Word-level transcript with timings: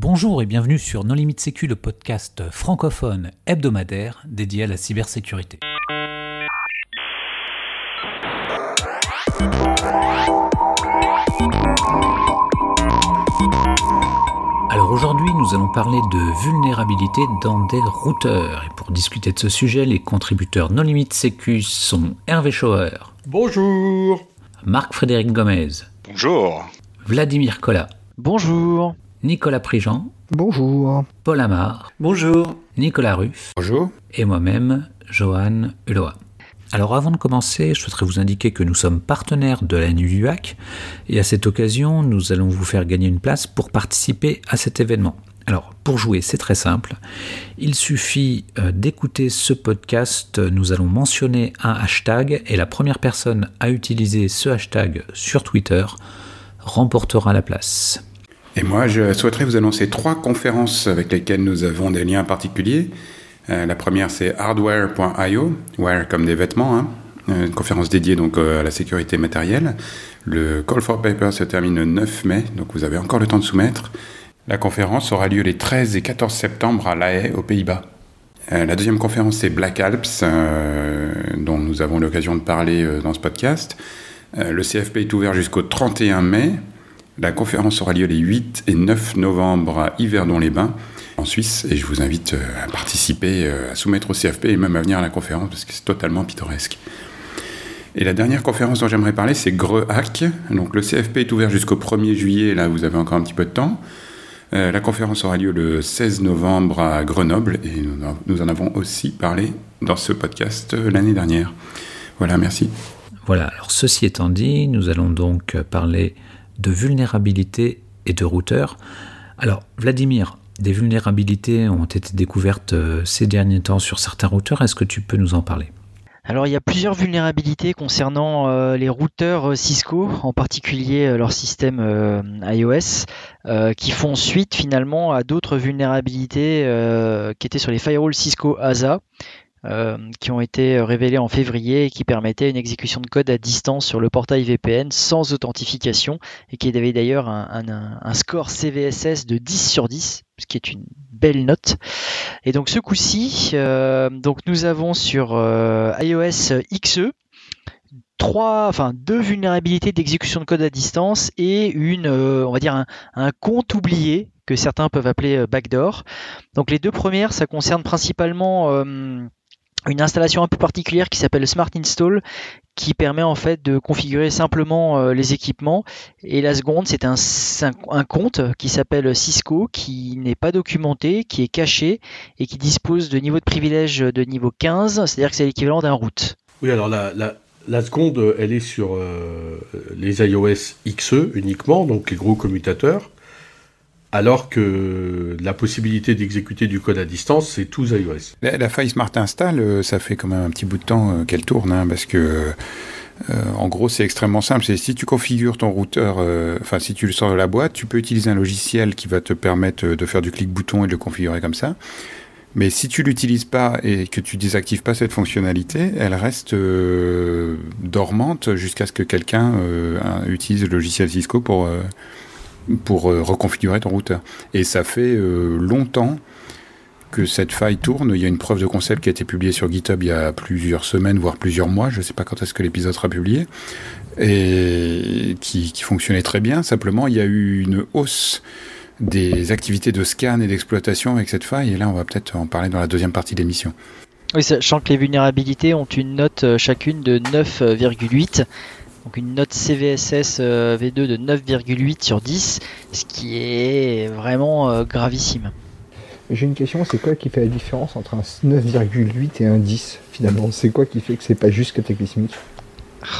Bonjour 0.00 0.40
et 0.42 0.46
bienvenue 0.46 0.78
sur 0.78 1.02
Non 1.02 1.14
Limite 1.14 1.40
Sécu, 1.40 1.66
le 1.66 1.74
podcast 1.74 2.44
francophone 2.52 3.32
hebdomadaire 3.46 4.22
dédié 4.28 4.62
à 4.62 4.66
la 4.68 4.76
cybersécurité. 4.76 5.58
Alors 14.70 14.92
aujourd'hui, 14.92 15.30
nous 15.34 15.52
allons 15.52 15.72
parler 15.72 15.98
de 16.12 16.44
vulnérabilité 16.44 17.20
dans 17.42 17.66
des 17.66 17.80
routeurs. 17.80 18.62
Et 18.66 18.74
pour 18.76 18.92
discuter 18.92 19.32
de 19.32 19.38
ce 19.40 19.48
sujet, 19.48 19.84
les 19.84 19.98
contributeurs 19.98 20.70
Non 20.70 20.84
Limite 20.84 21.12
Sécu 21.12 21.60
sont 21.60 22.14
Hervé 22.28 22.52
Schauer. 22.52 22.92
Bonjour. 23.26 24.24
Marc-Frédéric 24.64 25.32
Gomez. 25.32 25.70
Bonjour. 26.04 26.64
Vladimir 27.04 27.60
Collat. 27.60 27.88
Bonjour. 28.16 28.94
Nicolas 29.28 29.60
Prigent. 29.60 30.10
Bonjour. 30.30 31.04
Paul 31.22 31.40
Amar. 31.40 31.92
Bonjour. 32.00 32.56
Nicolas 32.78 33.14
Ruff. 33.14 33.52
Bonjour. 33.58 33.90
Et 34.14 34.24
moi-même, 34.24 34.88
Johan 35.10 35.68
Uloa. 35.86 36.14
Alors 36.72 36.96
avant 36.96 37.10
de 37.10 37.18
commencer, 37.18 37.74
je 37.74 37.80
souhaiterais 37.82 38.06
vous 38.06 38.18
indiquer 38.18 38.52
que 38.52 38.62
nous 38.62 38.72
sommes 38.72 39.02
partenaires 39.02 39.62
de 39.62 39.76
la 39.76 39.92
Nuit 39.92 40.08
du 40.08 40.28
Hack 40.28 40.56
et 41.10 41.20
à 41.20 41.24
cette 41.24 41.46
occasion, 41.46 42.02
nous 42.02 42.32
allons 42.32 42.48
vous 42.48 42.64
faire 42.64 42.86
gagner 42.86 43.06
une 43.06 43.20
place 43.20 43.46
pour 43.46 43.70
participer 43.70 44.40
à 44.48 44.56
cet 44.56 44.80
événement. 44.80 45.16
Alors 45.44 45.74
pour 45.84 45.98
jouer, 45.98 46.22
c'est 46.22 46.38
très 46.38 46.54
simple. 46.54 46.94
Il 47.58 47.74
suffit 47.74 48.46
euh, 48.58 48.72
d'écouter 48.72 49.28
ce 49.28 49.52
podcast, 49.52 50.38
nous 50.38 50.72
allons 50.72 50.86
mentionner 50.86 51.52
un 51.62 51.72
hashtag 51.72 52.42
et 52.46 52.56
la 52.56 52.64
première 52.64 52.98
personne 52.98 53.50
à 53.60 53.68
utiliser 53.68 54.28
ce 54.28 54.48
hashtag 54.48 55.04
sur 55.12 55.42
Twitter 55.42 55.84
remportera 56.60 57.34
la 57.34 57.42
place. 57.42 58.07
Et 58.58 58.64
moi, 58.64 58.88
je 58.88 59.12
souhaiterais 59.12 59.44
vous 59.44 59.54
annoncer 59.54 59.88
trois 59.88 60.20
conférences 60.20 60.88
avec 60.88 61.12
lesquelles 61.12 61.44
nous 61.44 61.62
avons 61.62 61.92
des 61.92 62.02
liens 62.02 62.24
particuliers. 62.24 62.90
Euh, 63.50 63.66
la 63.66 63.76
première, 63.76 64.10
c'est 64.10 64.34
hardware.io, 64.34 65.56
wear 65.78 66.08
comme 66.08 66.26
des 66.26 66.34
vêtements, 66.34 66.76
hein. 66.76 66.88
Euh, 67.28 67.46
une 67.46 67.54
conférence 67.54 67.88
dédiée 67.88 68.16
donc 68.16 68.36
euh, 68.36 68.58
à 68.58 68.64
la 68.64 68.72
sécurité 68.72 69.16
matérielle. 69.16 69.76
Le 70.24 70.62
call 70.62 70.80
for 70.80 71.00
paper 71.00 71.30
se 71.30 71.44
termine 71.44 71.76
le 71.76 71.84
9 71.84 72.24
mai, 72.24 72.42
donc 72.56 72.72
vous 72.72 72.82
avez 72.82 72.98
encore 72.98 73.20
le 73.20 73.28
temps 73.28 73.38
de 73.38 73.44
soumettre. 73.44 73.92
La 74.48 74.58
conférence 74.58 75.12
aura 75.12 75.28
lieu 75.28 75.42
les 75.42 75.56
13 75.56 75.94
et 75.94 76.02
14 76.02 76.34
septembre 76.34 76.88
à 76.88 76.96
La 76.96 77.12
Haye, 77.12 77.32
aux 77.36 77.42
Pays-Bas. 77.42 77.82
la 78.50 78.74
deuxième 78.74 78.98
conférence, 78.98 79.36
c'est 79.36 79.50
Black 79.50 79.78
Alps, 79.78 80.24
dont 81.36 81.58
nous 81.58 81.80
avons 81.80 82.00
l'occasion 82.00 82.34
de 82.34 82.40
parler 82.40 82.84
dans 83.04 83.12
ce 83.14 83.20
podcast. 83.20 83.76
le 84.36 84.62
CFP 84.62 84.96
est 84.96 85.12
ouvert 85.12 85.34
jusqu'au 85.34 85.62
31 85.62 86.22
mai. 86.22 86.52
La 87.20 87.32
conférence 87.32 87.82
aura 87.82 87.94
lieu 87.94 88.06
les 88.06 88.18
8 88.18 88.64
et 88.68 88.74
9 88.74 89.16
novembre 89.16 89.78
à 89.80 89.94
Yverdon-les-Bains, 89.98 90.72
en 91.16 91.24
Suisse, 91.24 91.66
et 91.68 91.76
je 91.76 91.84
vous 91.84 92.00
invite 92.00 92.34
euh, 92.34 92.64
à 92.64 92.70
participer, 92.70 93.44
euh, 93.44 93.72
à 93.72 93.74
soumettre 93.74 94.10
au 94.10 94.12
CFP 94.12 94.44
et 94.44 94.56
même 94.56 94.76
à 94.76 94.82
venir 94.82 94.98
à 94.98 95.00
la 95.00 95.08
conférence 95.08 95.48
parce 95.48 95.64
que 95.64 95.72
c'est 95.72 95.84
totalement 95.84 96.22
pittoresque. 96.22 96.78
Et 97.96 98.04
la 98.04 98.12
dernière 98.12 98.44
conférence 98.44 98.78
dont 98.78 98.86
j'aimerais 98.86 99.14
parler, 99.14 99.34
c'est 99.34 99.50
GREHAC. 99.50 100.26
Donc 100.50 100.76
le 100.76 100.80
CFP 100.80 101.16
est 101.16 101.32
ouvert 101.32 101.50
jusqu'au 101.50 101.74
1er 101.74 102.14
juillet, 102.14 102.54
là 102.54 102.68
vous 102.68 102.84
avez 102.84 102.96
encore 102.96 103.18
un 103.18 103.22
petit 103.22 103.34
peu 103.34 103.44
de 103.44 103.50
temps. 103.50 103.80
Euh, 104.52 104.70
la 104.70 104.78
conférence 104.78 105.24
aura 105.24 105.36
lieu 105.36 105.50
le 105.50 105.82
16 105.82 106.22
novembre 106.22 106.78
à 106.78 107.04
Grenoble 107.04 107.58
et 107.64 107.82
nous 108.26 108.42
en 108.42 108.48
avons 108.48 108.72
aussi 108.76 109.10
parlé 109.10 109.52
dans 109.82 109.96
ce 109.96 110.12
podcast 110.12 110.74
l'année 110.74 111.14
dernière. 111.14 111.52
Voilà, 112.18 112.38
merci. 112.38 112.70
Voilà, 113.26 113.48
alors 113.48 113.72
ceci 113.72 114.06
étant 114.06 114.28
dit, 114.28 114.68
nous 114.68 114.88
allons 114.88 115.10
donc 115.10 115.56
parler 115.68 116.14
de 116.58 116.70
vulnérabilité 116.70 117.82
et 118.06 118.12
de 118.12 118.24
routeurs. 118.24 118.76
Alors, 119.38 119.62
Vladimir, 119.76 120.38
des 120.58 120.72
vulnérabilités 120.72 121.68
ont 121.68 121.84
été 121.84 122.14
découvertes 122.14 122.72
euh, 122.72 123.04
ces 123.04 123.26
derniers 123.26 123.60
temps 123.60 123.78
sur 123.78 123.98
certains 123.98 124.26
routeurs. 124.26 124.60
Est-ce 124.62 124.74
que 124.74 124.84
tu 124.84 125.00
peux 125.00 125.16
nous 125.16 125.34
en 125.34 125.42
parler? 125.42 125.70
Alors 126.24 126.46
il 126.46 126.50
y 126.50 126.56
a 126.56 126.60
plusieurs 126.60 126.92
vulnérabilités 126.92 127.72
concernant 127.72 128.48
euh, 128.48 128.76
les 128.76 128.90
routeurs 128.90 129.52
euh, 129.52 129.54
Cisco, 129.54 130.10
en 130.22 130.34
particulier 130.34 131.16
leur 131.16 131.32
système 131.32 131.80
iOS, 132.42 133.06
qui 133.76 133.92
font 133.92 134.14
suite 134.14 134.54
finalement 134.54 135.12
à 135.12 135.22
d'autres 135.22 135.56
vulnérabilités 135.56 136.64
qui 137.38 137.46
étaient 137.46 137.58
sur 137.58 137.70
les 137.70 137.78
firewalls 137.78 138.14
Cisco 138.14 138.58
ASA. 138.60 139.00
Euh, 139.64 139.98
qui 140.20 140.30
ont 140.30 140.40
été 140.40 140.80
révélés 140.80 141.18
en 141.18 141.26
février 141.26 141.86
et 141.86 141.90
qui 141.90 142.04
permettaient 142.04 142.48
une 142.48 142.56
exécution 142.56 143.00
de 143.00 143.08
code 143.08 143.28
à 143.28 143.38
distance 143.38 143.84
sur 143.84 143.98
le 143.98 144.08
portail 144.08 144.44
VPN 144.44 144.92
sans 144.92 145.32
authentification 145.32 146.20
et 146.52 146.56
qui 146.56 146.68
avait 146.76 146.92
d'ailleurs 146.92 147.28
un, 147.28 148.14
score 148.14 148.50
CVSS 148.50 149.26
de 149.26 149.36
10 149.38 149.70
sur 149.70 149.88
10, 149.88 150.22
ce 150.38 150.46
qui 150.46 150.58
est 150.58 150.70
une 150.70 150.84
belle 151.10 151.44
note. 151.44 151.76
Et 152.44 152.52
donc 152.52 152.68
ce 152.68 152.78
coup-ci, 152.78 153.50
euh, 153.54 154.08
nous 154.46 154.64
avons 154.64 154.94
sur 154.94 155.34
euh, 155.34 155.92
iOS 156.00 156.62
XE 156.72 157.10
trois, 158.16 158.68
enfin 158.68 158.92
deux 158.94 159.20
vulnérabilités 159.20 159.90
d'exécution 159.90 160.38
de 160.38 160.44
code 160.44 160.62
à 160.62 160.70
distance 160.70 161.32
et 161.36 161.68
une, 161.70 162.06
on 162.06 162.52
va 162.52 162.60
dire 162.60 162.84
un 163.14 163.30
compte 163.40 163.74
oublié 163.74 164.28
que 164.46 164.54
certains 164.54 164.88
peuvent 164.88 165.06
appeler 165.06 165.46
backdoor. 165.48 166.04
Donc 166.54 166.70
les 166.70 166.78
deux 166.78 166.90
premières, 166.92 167.32
ça 167.32 167.46
concerne 167.46 167.82
principalement 167.82 168.84
une 169.88 170.00
installation 170.00 170.42
un 170.42 170.48
peu 170.48 170.56
particulière 170.56 171.08
qui 171.08 171.18
s'appelle 171.18 171.46
Smart 171.46 171.70
Install 171.76 172.22
qui 172.74 172.94
permet 172.94 173.22
en 173.22 173.34
fait 173.34 173.62
de 173.62 173.78
configurer 173.78 174.30
simplement 174.30 174.98
euh, 174.98 175.12
les 175.12 175.32
équipements 175.32 175.84
et 176.22 176.40
la 176.40 176.54
seconde 176.54 176.86
c'est 176.86 177.04
un, 177.04 178.04
compte 178.04 178.40
qui 178.56 178.68
s'appelle 178.68 179.14
Cisco 179.16 179.68
qui 179.72 180.16
n'est 180.16 180.36
pas 180.36 180.52
documenté, 180.52 181.24
qui 181.24 181.42
est 181.42 181.48
caché 181.48 182.00
et 182.38 182.46
qui 182.46 182.56
dispose 182.56 183.08
de 183.08 183.18
niveau 183.18 183.38
de 183.38 183.44
privilège 183.44 183.98
de 183.98 184.22
niveau 184.22 184.52
15, 184.56 185.04
c'est-à-dire 185.06 185.30
que 185.30 185.36
c'est 185.36 185.46
l'équivalent 185.46 185.80
d'un 185.80 185.92
route. 185.92 186.36
Oui 186.62 186.70
alors 186.70 186.88
la, 186.88 187.12
la, 187.66 187.82
seconde 187.82 188.34
elle 188.38 188.52
est 188.52 188.60
sur 188.60 188.94
euh, 188.94 189.58
les 189.96 190.20
iOS 190.20 190.76
XE 190.86 191.30
uniquement, 191.34 191.84
donc 191.84 192.10
les 192.10 192.16
gros 192.16 192.34
commutateurs 192.34 193.10
alors 194.12 194.48
que 194.48 195.36
la 195.40 195.52
possibilité 195.52 196.14
d'exécuter 196.14 196.66
du 196.66 196.80
code 196.80 196.98
à 196.98 197.04
distance, 197.04 197.50
c'est 197.50 197.66
tous 197.66 197.90
iOS. 197.90 198.36
La, 198.42 198.68
faille 198.68 198.88
Smart 198.88 199.10
Install, 199.14 199.60
euh, 199.60 199.82
ça 199.82 199.98
fait 199.98 200.16
quand 200.16 200.28
même 200.28 200.44
un 200.46 200.50
petit 200.50 200.64
bout 200.64 200.78
de 200.78 200.84
temps 200.84 201.10
euh, 201.10 201.24
qu'elle 201.24 201.44
tourne, 201.44 201.72
hein, 201.72 201.86
parce 201.86 202.06
que 202.06 202.52
euh, 203.28 203.34
en 203.58 203.68
gros, 203.68 203.88
c'est 203.88 204.04
extrêmement 204.04 204.40
simple. 204.40 204.64
C'est 204.64 204.78
si 204.78 204.94
tu 204.94 205.04
configures 205.04 205.58
ton 205.58 205.70
routeur, 205.70 206.18
enfin 206.60 206.78
si 206.78 206.94
tu 206.94 207.06
le 207.06 207.12
sors 207.12 207.30
de 207.30 207.34
la 207.34 207.48
boîte, 207.48 207.72
tu 207.72 207.84
peux 207.84 207.98
utiliser 207.98 208.30
un 208.30 208.36
logiciel 208.36 208.94
qui 208.94 209.08
va 209.08 209.20
te 209.20 209.32
permettre 209.32 209.84
de 209.86 210.06
faire 210.06 210.22
du 210.22 210.30
clic-bouton 210.30 210.84
et 210.84 210.86
de 210.86 210.92
le 210.92 210.98
configurer 210.98 211.40
comme 211.40 211.54
ça. 211.54 211.74
Mais 212.54 212.70
si 212.70 212.86
tu 212.86 213.02
l'utilises 213.02 213.44
pas 213.44 213.80
et 213.82 214.06
que 214.06 214.20
tu 214.20 214.36
désactives 214.36 214.82
pas 214.82 214.94
cette 214.94 215.12
fonctionnalité, 215.12 215.90
elle 215.98 216.14
reste 216.14 216.54
dormante 217.82 218.54
jusqu'à 218.54 218.86
ce 218.86 218.92
que 218.92 219.02
quelqu'un 219.02 219.54
utilise 220.28 220.62
le 220.62 220.68
logiciel 220.68 221.10
Cisco 221.10 221.40
pour 221.40 221.68
pour 222.84 223.10
euh, 223.10 223.22
reconfigurer 223.22 223.80
ton 223.80 223.90
routeur. 223.90 224.20
Et 224.54 224.64
ça 224.64 224.84
fait 224.84 225.14
euh, 225.14 225.56
longtemps 225.58 226.18
que 227.10 227.26
cette 227.26 227.52
faille 227.52 227.78
tourne. 227.78 228.12
Il 228.14 228.20
y 228.20 228.24
a 228.24 228.28
une 228.28 228.38
preuve 228.38 228.60
de 228.60 228.66
concept 228.66 229.02
qui 229.02 229.08
a 229.08 229.12
été 229.12 229.24
publiée 229.24 229.52
sur 229.52 229.70
GitHub 229.70 230.02
il 230.02 230.08
y 230.08 230.12
a 230.12 230.32
plusieurs 230.32 230.84
semaines, 230.84 231.18
voire 231.18 231.36
plusieurs 231.36 231.68
mois. 231.68 231.90
Je 231.90 231.98
ne 231.98 232.02
sais 232.02 232.12
pas 232.12 232.24
quand 232.24 232.42
est-ce 232.42 232.54
que 232.54 232.62
l'épisode 232.62 232.92
sera 232.92 233.08
publié. 233.08 233.46
Et 234.18 235.36
qui, 235.40 235.72
fonctionnait 235.80 236.22
très 236.22 236.40
bien. 236.40 236.62
Simplement, 236.62 237.06
il 237.06 237.14
y 237.14 237.20
a 237.20 237.24
eu 237.24 237.60
une 237.62 237.86
hausse 237.94 238.42
des 239.00 239.52
activités 239.52 239.92
de 239.92 240.02
scan 240.04 240.40
et 240.40 240.48
d'exploitation 240.48 241.14
avec 241.16 241.28
cette 241.28 241.44
faille. 241.44 241.72
Et 241.72 241.76
là, 241.76 241.88
on 241.88 241.92
va 241.92 242.04
peut-être 242.04 242.36
en 242.36 242.46
parler 242.46 242.68
dans 242.68 242.80
la 242.80 242.88
deuxième 242.88 243.12
partie 243.12 243.34
de 243.34 243.40
l'émission. 243.40 243.72
Oui, 244.34 244.42
sachant 244.42 244.80
que 244.80 244.90
les 244.90 244.98
vulnérabilités 244.98 245.72
ont 245.72 245.86
une 245.86 246.16
note 246.16 246.44
euh, 246.44 246.58
chacune 246.58 247.00
de 247.00 247.18
9,8 247.18 248.44
donc 249.08 249.16
une 249.16 249.34
note 249.34 249.54
CVSS 249.54 250.36
euh, 250.40 250.76
V2 250.76 251.06
de 251.06 251.16
9,8 251.16 252.04
sur 252.04 252.20
10, 252.20 252.60
ce 252.92 253.06
qui 253.06 253.38
est 253.38 254.06
vraiment 254.06 254.70
euh, 254.70 254.84
gravissime. 254.84 255.50
J'ai 256.30 256.44
une 256.44 256.52
question, 256.52 256.84
c'est 256.84 257.00
quoi 257.00 257.14
qui 257.14 257.30
fait 257.30 257.40
la 257.40 257.46
différence 257.46 257.96
entre 257.96 258.12
un 258.12 258.20
9,8 258.20 259.42
et 259.42 259.46
un 259.46 259.56
10 259.56 260.00
finalement? 260.12 260.50
C'est 260.52 260.68
quoi 260.68 260.84
qui 260.84 261.00
fait 261.00 261.16
que 261.16 261.24
c'est 261.24 261.34
pas 261.34 261.48
juste 261.48 261.74
cataclysmique 261.74 262.34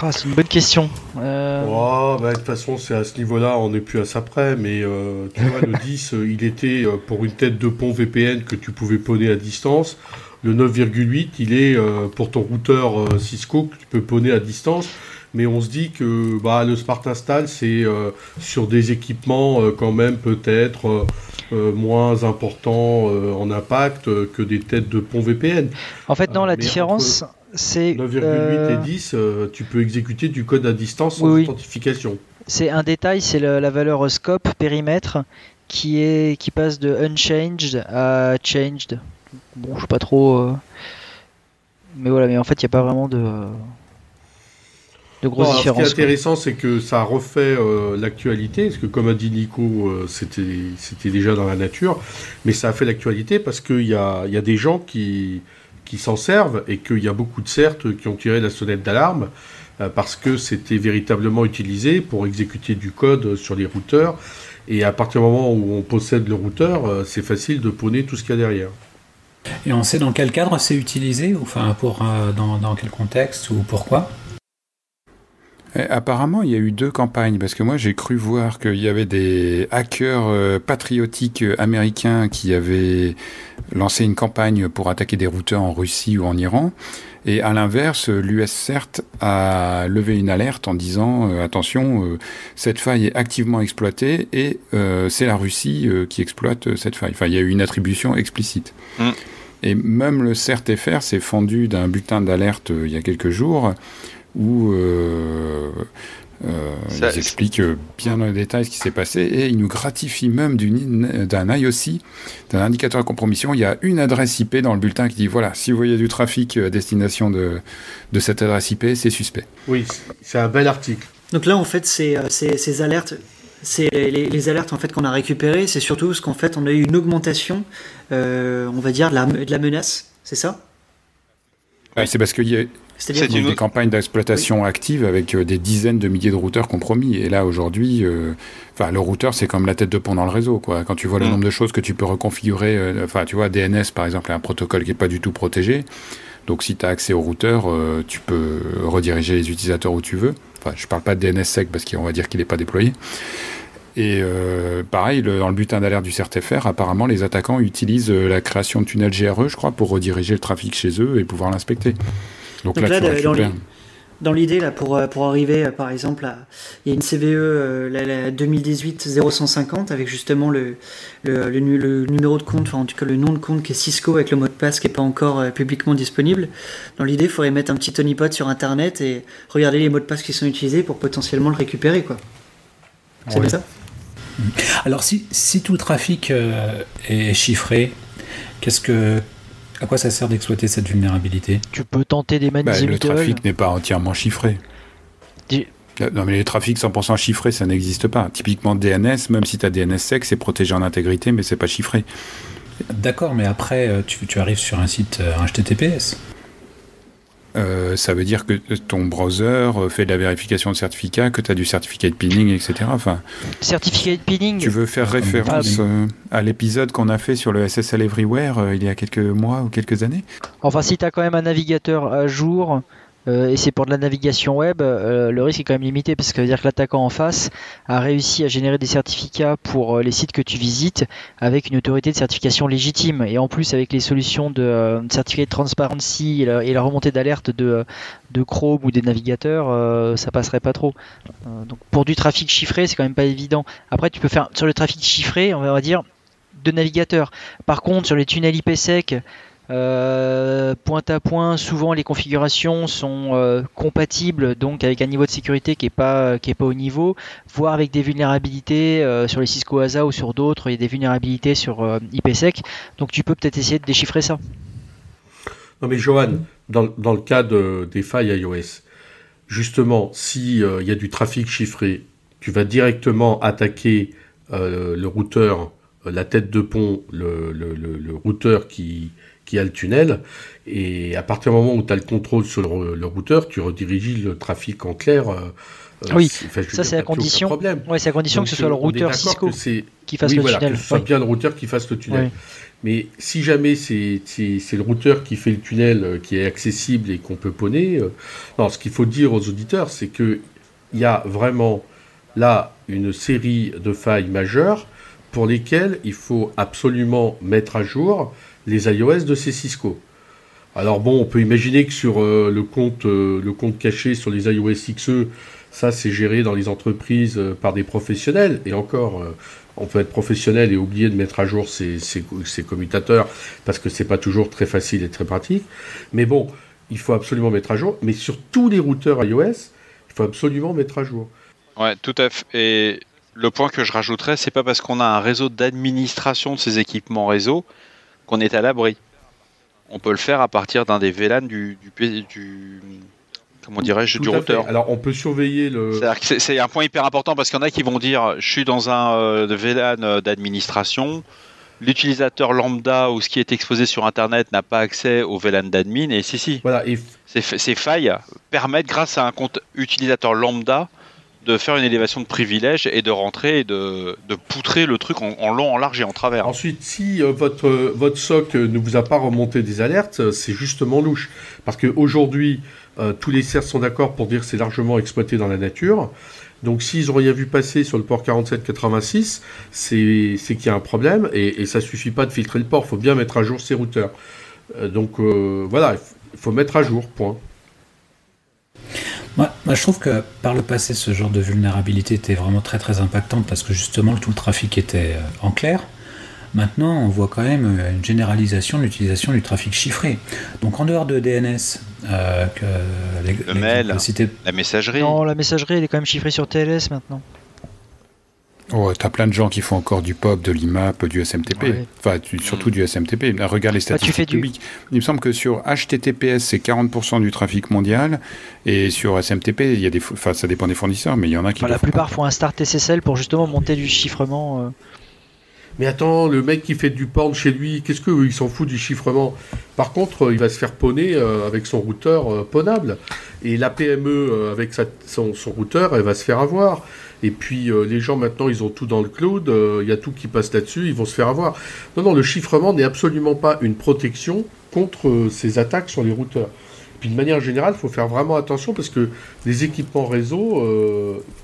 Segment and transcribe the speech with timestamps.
[0.02, 0.90] ah, c'est une bonne question.
[1.18, 1.64] Euh...
[1.66, 4.56] Oh, bah, de toute façon, c'est à ce niveau-là, on n'est plus à ça près,
[4.56, 8.56] mais euh, tu vois, le 10, il était pour une tête de pont VPN que
[8.56, 9.96] tu pouvais poner à distance.
[10.42, 11.76] Le 9,8, il est
[12.16, 14.88] pour ton routeur Cisco que tu peux poner à distance
[15.34, 18.10] mais on se dit que bah, le Smart Install, c'est euh,
[18.40, 21.06] sur des équipements euh, quand même peut-être
[21.52, 25.70] euh, moins importants en impact que des têtes de pont VPN.
[26.08, 27.92] En fait, non, la différence, c'est...
[27.92, 29.16] 9,8 et 10,
[29.52, 32.18] tu peux exécuter du code à distance sans authentification.
[32.46, 35.24] C'est un détail, c'est la valeur scope, périmètre,
[35.68, 38.98] qui est qui passe de unchanged à changed.
[39.56, 40.50] Bon, je sais pas trop.
[41.96, 43.46] Mais voilà, mais en fait, il n'y a pas vraiment de
[45.22, 45.88] de grosses différences.
[45.88, 47.56] Ce qui est intéressant, c'est que ça refait
[47.96, 50.42] l'actualité, parce que comme a dit Nico, c'était
[50.76, 52.00] c'était déjà dans la nature,
[52.44, 55.42] mais ça a fait l'actualité parce qu'il y a, y a des gens qui
[55.88, 58.82] qui s'en servent et qu'il y a beaucoup de certes qui ont tiré la sonnette
[58.82, 59.30] d'alarme
[59.80, 64.18] euh, parce que c'était véritablement utilisé pour exécuter du code sur les routeurs.
[64.68, 68.04] Et à partir du moment où on possède le routeur, euh, c'est facile de pawner
[68.04, 68.68] tout ce qu'il y a derrière.
[69.64, 73.48] Et on sait dans quel cadre c'est utilisé, enfin pour euh, dans, dans quel contexte
[73.48, 74.10] ou pourquoi?
[75.74, 78.88] Apparemment, il y a eu deux campagnes, parce que moi j'ai cru voir qu'il y
[78.88, 83.14] avait des hackers patriotiques américains qui avaient
[83.74, 86.72] lancé une campagne pour attaquer des routeurs en Russie ou en Iran.
[87.26, 92.18] Et à l'inverse, l'US CERT a levé une alerte en disant euh, attention, euh,
[92.56, 97.10] cette faille est activement exploitée et euh, c'est la Russie qui exploite cette faille.
[97.10, 98.72] Enfin, il y a eu une attribution explicite.
[98.98, 99.10] Mm.
[99.64, 103.74] Et même le CERT-FR s'est fendu d'un bulletin d'alerte il y a quelques jours
[104.38, 105.70] où euh,
[106.96, 107.60] ils expliquent
[107.98, 112.00] bien dans les détails ce qui s'est passé et ils nous gratifient même d'un IOC,
[112.50, 113.52] d'un indicateur de compromission.
[113.54, 115.96] Il y a une adresse IP dans le bulletin qui dit voilà, si vous voyez
[115.96, 117.60] du trafic à destination de,
[118.12, 119.44] de cette adresse IP, c'est suspect.
[119.66, 119.84] Oui,
[120.22, 121.06] c'est un bel article.
[121.32, 123.14] Donc là, en fait, c'est euh, ces alertes
[123.62, 126.70] c'est les, alertes en fait qu'on a récupérées, c'est surtout parce qu'en fait on a
[126.70, 127.64] eu une augmentation,
[128.12, 130.60] euh, on va dire, de la, de la menace, c'est ça?
[132.06, 132.64] C'est parce qu'il y a
[132.98, 133.46] c'est une...
[133.46, 137.16] des campagnes d'exploitation actives avec euh, des dizaines de milliers de routeurs compromis.
[137.16, 138.32] Et là, aujourd'hui, euh,
[138.78, 140.58] le routeur, c'est comme la tête de pont dans le réseau.
[140.58, 140.84] Quoi.
[140.84, 141.30] Quand tu vois le mm.
[141.30, 144.34] nombre de choses que tu peux reconfigurer, euh, enfin, tu vois, DNS, par exemple, est
[144.34, 145.84] un protocole qui n'est pas du tout protégé.
[146.48, 147.66] Donc, si tu as accès au routeur,
[148.06, 150.34] tu peux rediriger les utilisateurs où tu veux.
[150.58, 152.94] Enfin, je parle pas de DNS sec parce qu'on va dire qu'il n'est pas déployé.
[153.98, 154.22] Et
[154.90, 159.10] pareil, dans le butin d'alerte du CRTFR, apparemment, les attaquants utilisent la création de tunnels
[159.10, 161.92] GRE, je crois, pour rediriger le trafic chez eux et pouvoir l'inspecter.
[162.64, 163.00] Donc, là,
[164.20, 166.28] dans l'idée, là, pour, euh, pour arriver, euh, par exemple,
[166.84, 170.76] il y a une CVE euh, la, 2018-0150 avec justement le,
[171.22, 173.76] le, le, numéro de compte, enfin en tout cas le nom de compte qui est
[173.76, 176.48] Cisco avec le mot de passe qui n'est pas encore publiquement disponible.
[176.98, 180.04] Dans l'idée, il faudrait mettre un petit honeypot sur Internet et regarder les mots de
[180.04, 182.02] passe qui sont utilisés pour potentiellement le récupérer.
[182.02, 182.16] quoi.
[183.28, 183.62] C'est bien ça?
[184.84, 186.32] Alors si, si tout le trafic
[187.08, 187.92] est chiffré,
[188.60, 189.20] qu'est-ce que
[189.80, 191.60] à quoi ça sert d'exploiter cette vulnérabilité?
[191.72, 194.58] Tu peux tenter des manips bah, Le trafic n'est pas entièrement chiffré.
[196.12, 198.30] Non, mais les trafics 100% chiffrés, ça n'existe pas.
[198.32, 201.66] Typiquement DNS, même si tu as DNS sec, c'est protégé en intégrité, mais c'est pas
[201.66, 202.04] chiffré.
[202.94, 206.16] D'accord, mais après, euh, tu, tu, arrives sur un site HTTPS.
[207.58, 209.44] Euh, ça veut dire que ton browser
[209.76, 212.88] euh, fait de la vérification de certificat, que tu as du certificat de pinning, etc.
[212.92, 213.20] Enfin,
[213.60, 214.58] certificat de pinning.
[214.58, 218.84] Tu veux faire référence euh, à l'épisode qu'on a fait sur le SSL Everywhere il
[218.84, 220.24] y a quelques mois ou quelques années?
[220.62, 222.80] Enfin, si tu as quand même un navigateur à jour, euh,
[223.28, 226.30] et c'est pour de la navigation web, euh, le risque est quand même limité parce
[226.30, 227.50] que ça veut dire que l'attaquant en face
[227.86, 231.04] a réussi à générer des certificats pour euh, les sites que tu visites
[231.38, 235.50] avec une autorité de certification légitime et en plus avec les solutions de certificat de
[235.50, 237.84] transparency et la, remontée d'alerte de,
[238.30, 240.94] de, Chrome ou des navigateurs, ça passerait pas trop.
[241.66, 243.64] donc pour du trafic chiffré, c'est quand même pas évident.
[243.90, 246.02] Après, tu peux faire sur le trafic chiffré, on va dire
[246.64, 247.30] de navigateurs.
[247.66, 249.14] Par contre, sur les tunnels IPsec,
[249.70, 255.30] euh, point à point, souvent les configurations sont euh, compatibles donc avec un niveau de
[255.30, 257.16] sécurité qui est pas qui est pas au niveau,
[257.52, 260.78] voire avec des vulnérabilités euh, sur les Cisco ASA ou sur d'autres, il y a
[260.78, 262.62] des vulnérabilités sur IPsec.
[262.96, 264.38] Donc tu peux peut-être essayer de déchiffrer ça.
[265.82, 266.38] Non mais Johan,
[266.70, 268.82] dans, dans le cas des failles iOS,
[269.48, 272.04] justement, si il y a du trafic chiffré,
[272.40, 274.14] tu vas directement attaquer
[274.50, 275.72] le routeur,
[276.06, 279.12] la tête de pont, le, le routeur qui
[279.48, 280.20] qui a le tunnel.
[280.66, 284.22] Et à partir du moment où tu as le contrôle sur le, routeur, tu rediriges
[284.22, 285.30] le trafic en clair.
[285.30, 285.54] Euh,
[286.06, 287.50] euh, oui, ça c'est la condition.
[287.88, 289.50] Ouais, c'est la condition que ce soit le routeur Cisco
[290.06, 290.72] qui fasse le tunnel.
[290.72, 292.30] Que ce soit bien le routeur qui fasse le tunnel.
[292.84, 297.18] Mais si jamais c'est le routeur qui fait le tunnel euh, qui est accessible et
[297.18, 297.98] qu'on peut poney,
[298.58, 300.40] non, ce qu'il faut dire aux auditeurs, c'est que
[300.92, 301.82] il y a vraiment
[302.36, 304.86] là une série de failles majeures
[305.32, 308.32] pour lesquelles il faut absolument mettre à jour
[308.68, 309.98] les iOS de ces Cisco.
[310.76, 314.30] Alors bon, on peut imaginer que sur euh, le, compte, euh, le compte caché sur
[314.30, 315.26] les iOS XE,
[315.70, 318.60] ça c'est géré dans les entreprises euh, par des professionnels.
[318.66, 319.24] Et encore,
[319.76, 321.98] on peut être professionnel et oublier de mettre à jour ses,
[322.68, 323.28] commutateurs
[323.64, 325.64] parce que c'est pas toujours très facile et très pratique.
[326.12, 326.48] Mais bon,
[326.90, 327.98] il faut absolument mettre à jour.
[328.02, 329.42] Mais sur tous les routeurs iOS,
[330.10, 331.28] il faut absolument mettre à jour.
[331.76, 332.44] Ouais, tout à fait.
[332.52, 333.00] Et
[333.34, 336.78] le point que je rajouterais, c'est pas parce qu'on a un réseau d'administration de ces
[336.78, 337.64] équipements réseau
[338.28, 338.96] qu'on est à l'abri.
[339.90, 342.80] On peut le faire à partir d'un des VLAN du, du, du
[343.64, 344.66] comment dirais-je, du routeur.
[344.68, 345.98] Alors on peut surveiller le.
[346.20, 348.64] C'est un point hyper important parce qu'il y en a qui vont dire je suis
[348.64, 351.24] dans un euh, VLAN euh, d'administration,
[351.80, 356.10] l'utilisateur lambda ou ce qui est exposé sur Internet n'a pas accès au VLAN d'admin
[356.10, 356.60] et si si.
[356.62, 356.98] Voilà, et...
[357.26, 358.14] ces, failles
[358.50, 360.88] permettent grâce à un compte utilisateur lambda
[361.46, 365.22] de faire une élévation de privilèges et de rentrer et de, de poutrer le truc
[365.22, 366.46] en, long, en large et en travers.
[366.46, 371.00] Ensuite, si euh, votre, votre SOC ne vous a pas remonté des alertes, c'est justement
[371.00, 371.30] louche.
[371.64, 372.60] Parce qu'aujourd'hui,
[372.98, 376.10] euh, tous les CERT sont d'accord pour dire que c'est largement exploité dans la nature.
[376.62, 380.80] Donc s'ils ont rien vu passer sur le port 4786, c'est qu'il y a un
[380.80, 383.60] problème et, ça suffit pas de filtrer le port, il faut bien mettre à jour
[383.60, 384.10] ses routeurs.
[384.76, 385.96] Euh, donc euh, voilà,
[386.32, 387.36] il faut mettre à jour, point.
[389.36, 393.00] Moi, je trouve que par le passé, ce genre de vulnérabilité était vraiment très très
[393.00, 395.80] impactante parce que justement tout le trafic était en clair.
[396.54, 400.18] Maintenant, on voit quand même une généralisation de l'utilisation du trafic chiffré.
[400.62, 402.64] Donc en dehors de DNS, euh, que
[403.46, 403.94] le mail,
[404.44, 405.00] la messagerie.
[405.00, 407.20] Non, la messagerie, elle est quand même chiffrée sur TLS maintenant.
[408.72, 411.86] Oh, t'as plein de gens qui font encore du POP, de l'IMAP, du SMTP.
[411.98, 413.40] Enfin, surtout du SMTP.
[413.40, 414.60] Regarde les bah, statistiques publiques.
[414.92, 418.20] Il me semble que sur HTTPS, c'est 40% du trafic mondial.
[418.66, 420.00] Et sur SMTP, il y a des...
[420.12, 421.64] enfin, ça dépend des fournisseurs, mais il y en a qui.
[421.64, 424.66] la plupart font un start SSL pour justement monter du chiffrement.
[424.66, 424.68] Euh.
[425.78, 428.66] Mais attends, le mec qui fait du porn chez lui, qu'est-ce que il s'en fout
[428.68, 429.34] du chiffrement?
[429.76, 432.98] Par contre, il va se faire ponner euh, avec son routeur euh, ponable.
[433.44, 434.70] Et la PME avec
[435.06, 436.84] son, routeur, elle va se faire avoir.
[437.22, 439.52] Et puis les gens maintenant, ils ont tout dans le cloud,
[439.82, 441.56] il y a tout qui passe là-dessus, ils vont se faire avoir.
[441.96, 446.48] Non, non, le chiffrement n'est absolument pas une protection contre ces attaques sur les routeurs.
[447.00, 449.08] Puis de manière générale, il faut faire vraiment attention parce que
[449.46, 450.62] les équipements réseau,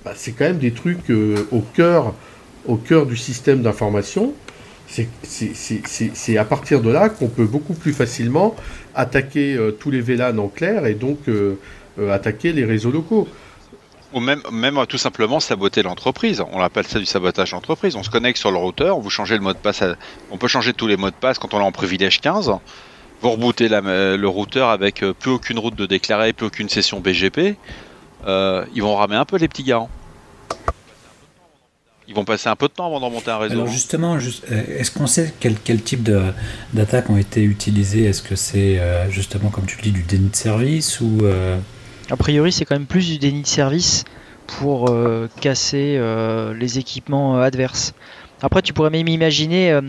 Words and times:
bah, 0.05 0.13
c'est 0.17 0.33
quand 0.33 0.45
même 0.45 0.59
des 0.59 0.73
trucs 0.73 1.11
au 1.11 1.61
cœur 1.75 2.15
au 2.67 2.77
cœur 2.77 3.07
du 3.07 3.17
système 3.17 3.63
d'information, 3.63 4.33
c'est 5.23 6.37
à 6.37 6.45
partir 6.45 6.81
de 6.81 6.91
là 6.91 7.09
qu'on 7.09 7.29
peut 7.29 7.47
beaucoup 7.47 7.75
plus 7.75 7.93
facilement 7.93 8.55
attaquer 8.95 9.55
euh, 9.55 9.71
tous 9.73 9.91
les 9.91 10.01
VLAN 10.01 10.39
en 10.39 10.49
clair 10.49 10.87
et 10.87 10.95
donc 10.95 11.19
euh, 11.29 11.33
euh, 11.33 11.55
attaquer 12.11 12.53
les 12.53 12.65
réseaux 12.65 12.91
locaux. 12.91 13.29
Ou 14.13 14.21
même, 14.21 14.43
même 14.53 14.79
tout 14.89 14.99
simplement 14.99 15.41
saboter 15.41 15.83
l'entreprise. 15.83 16.43
On 16.53 16.61
appelle 16.61 16.87
ça 16.87 17.01
du 17.01 17.07
sabotage 17.07 17.51
d'entreprise. 17.51 17.97
On 17.97 18.05
se 18.05 18.11
connecte 18.11 18.39
sur 18.39 18.53
le 18.53 18.59
routeur, 18.59 19.01
vous 19.01 19.11
changez 19.11 19.35
le 19.35 19.41
mot 19.41 19.53
de 19.53 19.59
passe. 19.59 19.83
On 20.31 20.37
peut 20.37 20.47
changer 20.47 20.73
tous 20.73 20.87
les 20.87 20.97
mots 20.97 21.11
de 21.11 21.17
passe 21.17 21.39
quand 21.39 21.53
on 21.53 21.59
est 21.59 21.65
en 21.65 21.73
privilège 21.73 22.21
15. 22.21 22.53
Vous 23.21 23.31
rebootez 23.31 23.69
le 23.69 24.27
routeur 24.27 24.69
avec 24.69 25.05
plus 25.19 25.31
aucune 25.31 25.59
route 25.59 25.75
de 25.75 25.87
déclarer, 25.87 26.33
plus 26.33 26.47
aucune 26.47 26.69
session 26.69 27.01
BGP. 27.01 27.57
ils 28.27 28.83
vont 28.83 28.95
ramer 28.95 29.17
un 29.17 29.25
peu 29.25 29.37
les 29.37 29.49
petits 29.49 29.65
garants. 29.65 29.91
Ils 32.07 32.15
vont 32.15 32.25
passer 32.25 32.49
un 32.49 32.57
peu 32.57 32.69
de 32.69 32.73
temps 32.73 32.87
avant 32.87 33.01
d'en 33.01 33.11
monter 33.11 33.31
un 33.31 33.39
réseau. 33.39 33.55
Alors 33.55 33.67
justement, 33.67 34.17
euh, 34.17 34.79
est-ce 34.79 34.91
qu'on 34.91 35.07
sait 35.07 35.33
quel, 35.41 35.57
quel 35.63 35.81
type 35.81 36.09
d'attaques 36.75 37.09
ont 37.09 37.17
été 37.17 37.43
utilisées? 37.43 38.05
Est-ce 38.05 38.23
que 38.23 38.37
c'est 38.37 38.79
euh, 38.79 39.11
justement, 39.11 39.49
comme 39.49 39.65
tu 39.65 39.77
le 39.79 39.83
dis, 39.85 39.93
du 39.93 40.03
déni 40.03 40.29
de 40.29 40.37
service 40.37 41.01
ou 41.01 41.21
euh, 41.23 41.57
A 42.11 42.17
priori, 42.17 42.53
c'est 42.53 42.65
quand 42.65 42.75
même 42.75 42.87
plus 42.87 43.09
du 43.09 43.19
déni 43.19 43.43
de 43.43 43.47
service 43.47 44.05
pour 44.47 44.95
casser 45.41 45.99
les 46.59 46.79
équipements 46.79 47.41
adverses. 47.41 47.95
Après, 48.45 48.61
tu 48.61 48.75
pourrais 48.75 48.91
même 48.91 49.09
imaginer, 49.09 49.73
euh, 49.73 49.81